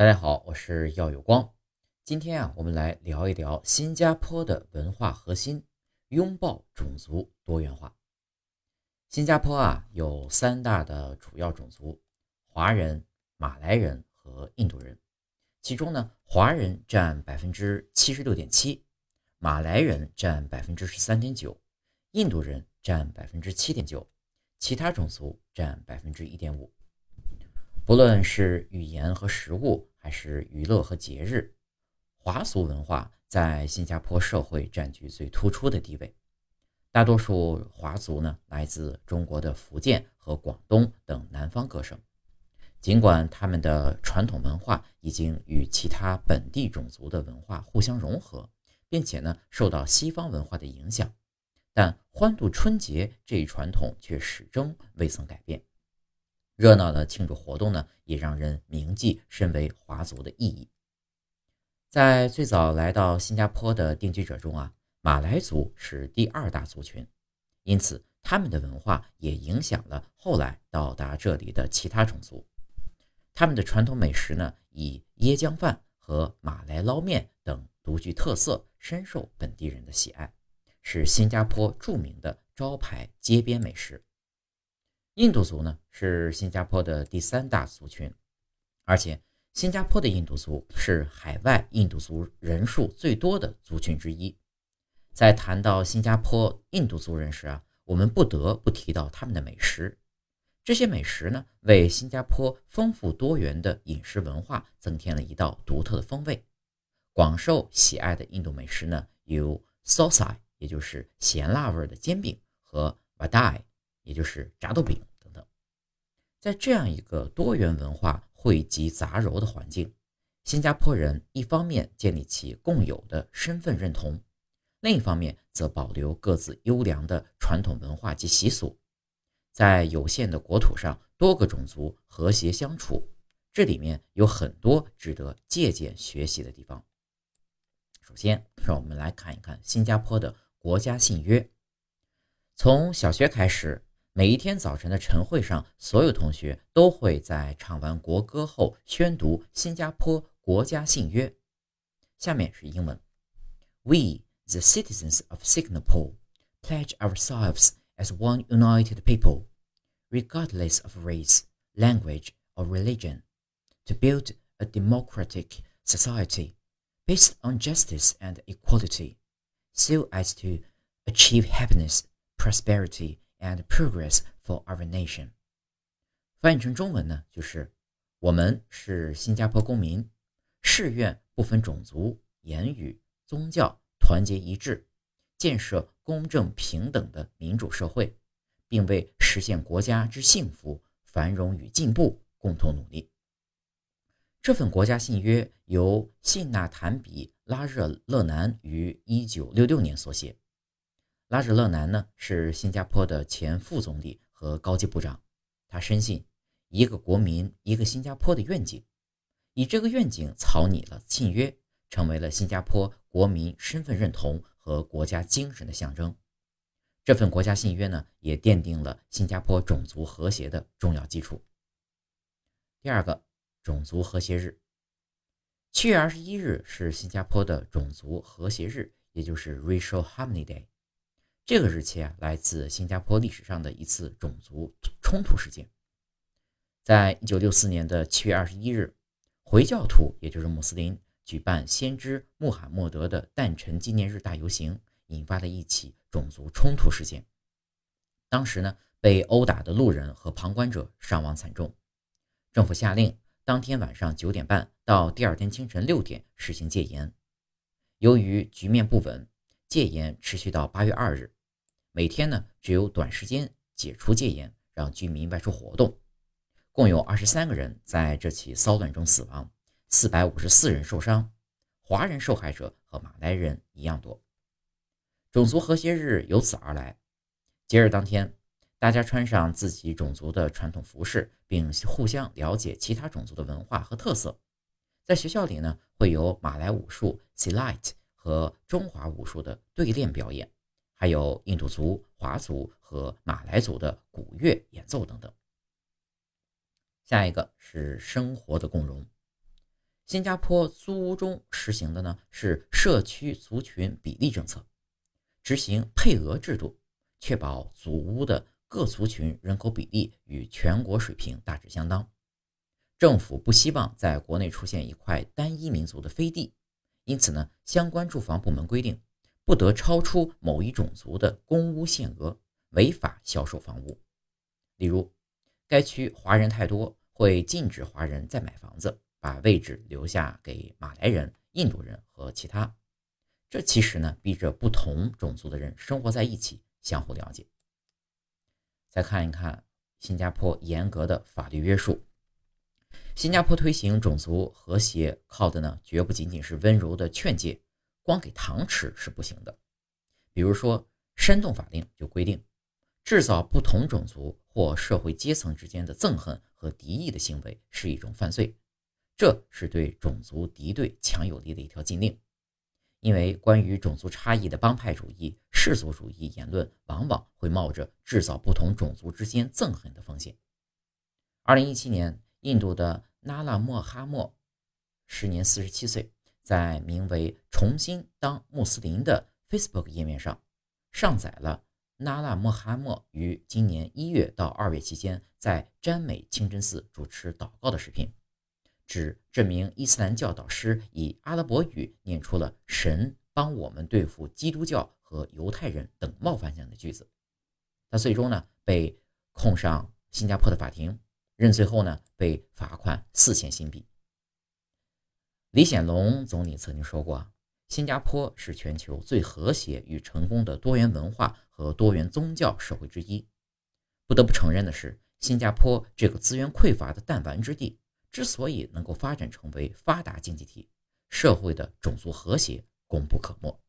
[0.00, 1.46] 大家好，我是耀有光。
[2.06, 5.62] 今天啊，我们来聊一聊新加坡的文化核心——
[6.08, 7.94] 拥抱种族多元化。
[9.10, 12.00] 新加坡啊，有三大的主要种族：
[12.46, 13.04] 华人、
[13.36, 14.98] 马来人和印度人。
[15.60, 18.82] 其中呢，华人占百分之七十六点七，
[19.36, 21.60] 马来人占百分之十三点九，
[22.12, 24.10] 印度人占百分之七点九，
[24.58, 26.72] 其他种族占百分之一点五。
[27.84, 31.54] 不论是语言和食物，还是娱乐和节日，
[32.16, 36.12] 华族文化在新加坡社会占据最突出的地位。
[36.90, 42.00] 大多数华族呢，来自中国的福建和广东等南方各省。
[42.80, 48.48] 尽管他们的传统文化已经与其他本地种族的文化互相融合，
[48.88, 51.14] 并且呢受到西方文化的影响，
[51.74, 55.62] 但欢度春节这一传统却始终未曾改变。
[56.60, 60.68] 热闹的庆祝活动呢，也让人铭记身为华族的意义。
[61.88, 67.08] 在最早来到新加坡的定居者中啊，马来族是第二大族群，
[67.62, 72.46] 因此他们的文化也影响了后来到达这里的其他种族。
[73.32, 80.30] 他们的传统美食呢，以椰浆饭和马来捞面等独具特色，深受本地人的喜爱，
[80.82, 84.04] 是新加坡著名的招牌街边美食。
[85.20, 88.10] 印度族呢，是新加坡的第三大族群，
[88.86, 89.20] 而且
[89.52, 94.34] 新加坡的印度族是海外印度族人数最多的族群之一。
[95.12, 99.98] 在谈到新加坡印度族人时啊，我们不得不提到他们的美食。
[100.64, 106.42] 这些美食呢，为新加坡丰富多元的饮食文化增添了一道独特的风味。
[107.12, 113.60] 广受喜爱的印度美食呢，有 sosai，也就是咸辣味的煎饼，和 vadai，
[114.00, 114.98] 也就是炸豆饼。
[116.40, 119.92] 在这样一个多元文化汇集杂糅的环境，
[120.44, 124.18] 新加坡人一方面建立起共有的身份认同，
[124.80, 128.74] 另一方面则保留各自优良的传统文化及习俗。
[129.52, 133.06] 在有限的国土上，多个种族和谐相处，
[133.52, 136.82] 这里面有很多值得借鉴学习的地方。
[138.00, 141.50] 首先，让我们来看一看新加坡的国家信约。
[142.56, 151.35] 从小学开始，每一天早晨的晨会上，所有同学都会在唱完国歌后宣读新加坡国家信约。
[152.17, 152.99] 下面是英文：
[153.83, 156.13] We, the citizens of Singapore,
[156.61, 157.73] pledge ourselves.
[157.97, 159.47] as one united people,
[160.11, 161.43] regardless of race,
[161.77, 163.23] language, or religion,
[163.85, 166.55] to build a democratic society
[167.07, 169.17] based on justice and equality,
[169.71, 170.59] so as to
[171.07, 172.07] achieve happiness,
[172.37, 175.30] prosperity, and progress for our nation.
[176.40, 177.72] 翻译成中文呢，就是
[178.18, 180.08] 我们是新加坡公民，
[180.62, 184.86] 誓愿不分种族、言语、宗教，团结一致，
[185.36, 188.16] 建设公正平等的民主社会，
[188.68, 193.10] 并为实现国家之幸福、繁荣与进步共同努力。
[194.42, 200.34] 这份国家信约由信纳坦比拉热勒南于一九六六年所写。
[201.30, 205.22] 拉热勒南呢是新加坡的前副总理和高级部长，
[205.68, 206.26] 他深信
[206.70, 208.84] “一个国民，一个新加坡”的愿景，
[209.54, 211.56] 以这个愿景草拟了信约，
[211.88, 214.42] 成为了新加坡国民身份认同。
[214.62, 216.14] 和国家精神的象征，
[217.02, 221.42] 这份国家信约呢，也奠定了新加坡种族和谐的重要基础。
[222.82, 223.24] 第二个，
[223.62, 224.60] 种族和谐日，
[225.72, 230.66] 七月二十一日是新加坡的种族和谐日，也就是 Racial Harmony Day。
[231.50, 234.72] 这个日期啊，来自新加坡历史上的一次种族
[235.02, 235.68] 冲突事件。
[236.84, 238.94] 在一九六四年的七月二十一日，
[239.42, 240.96] 回教徒，也就是穆斯林。
[241.24, 244.78] 举办先知穆罕默德的诞辰纪念日大游行，
[245.08, 247.26] 引发了一起种族冲突事件。
[248.28, 251.74] 当时呢，被殴打的路人和旁观者伤亡惨重。
[252.52, 257.12] 政府下令当天晚上九点半到第二天清晨六点实行戒严。
[257.98, 259.26] 由于局面不稳，
[259.66, 261.32] 戒严持续到八月二日，
[261.92, 265.96] 每天呢只有短时间解除戒严，让居民外出活动。
[266.72, 269.50] 共有二十三个人在这起骚乱中死亡。
[269.88, 271.28] 四百五十四人受伤，
[271.82, 274.22] 华人受害者和马来人一样多。
[275.32, 276.96] 种族和谐日由此而来。
[277.66, 278.32] 节日当天，
[278.78, 284.38] 大家穿上自己种族的传统服饰，并互相了解其他种族的文化和特色。
[285.04, 290.48] 在学校里呢，会有马来武术 Silat 和中华武术的对练表演，
[291.00, 295.32] 还有印度族、华族和马来族的鼓乐演奏等等。
[297.06, 299.02] 下一个是生活的共融。
[300.04, 304.62] 新加坡租屋中实行的呢是社区族群比例政策，
[305.42, 306.78] 执行配额制度，
[307.18, 312.06] 确保祖屋的各族群人口比例与全国水平大致相当。
[312.98, 316.52] 政府不希望在国内出现一块单一民族的飞地，
[317.04, 319.00] 因此呢，相关住房部门规定，
[319.50, 322.38] 不得超出某一种族的公屋限额，
[322.68, 324.00] 违法销售房屋。
[324.76, 325.12] 例如，
[325.66, 329.00] 该区华人太多，会禁止华人再买房子。
[329.18, 332.72] 把位置留下给马来人、印度人和其他，
[333.50, 337.44] 这其实呢逼着不同种族的人生活在一起，相互了解。
[338.88, 339.64] 再看一看
[339.98, 342.00] 新加坡严格的法律约束，
[343.16, 347.60] 新加坡推行种族和谐，靠的呢绝不仅仅是温柔的劝诫，
[348.02, 349.58] 光给糖吃是不行的。
[350.32, 352.42] 比如说，煽动法令就规定，
[353.04, 358.56] 制造不同种族或社会阶层之间的憎恨和敌意的行为是一种犯罪。
[359.16, 362.18] 这是对种族敌对强有力的一条禁令，
[363.00, 370.34] 因为关于种族差异的帮派主义、氏族主义言论，往往会冒着制造不同种族之间憎恨的风险。
[371.42, 374.34] 二零一七年，印度的纳拉莫哈莫
[375.06, 376.10] 时年四十七岁，
[376.50, 380.42] 在名为“重新当穆斯林”的 Facebook 页面上，
[380.90, 381.62] 上载了
[381.96, 388.12] 纳拉穆哈默于今年一月到二月期间在詹美清真寺主持祷告的视频。
[388.84, 397.08] 指这名伊斯兰教导师以阿拉伯语念出了“神帮我们对付基督教和犹太人”等冒犯性的句子。
[397.88, 399.00] 他最终呢被
[399.30, 400.98] 控上新加坡的法庭，
[401.36, 403.86] 认罪后呢被罚款四千新币。
[405.50, 407.26] 李显龙总理曾经说过
[407.68, 413.26] ：“新加坡是全球最和谐与成功的多元文化和多元宗教社会之一。”
[414.06, 417.78] 不得不承认的是，新加坡这个资源匮乏的弹丸之地。
[418.12, 420.68] 之所以能够发展成为发达经济体，
[421.08, 423.60] 社会的种族和谐功不可没。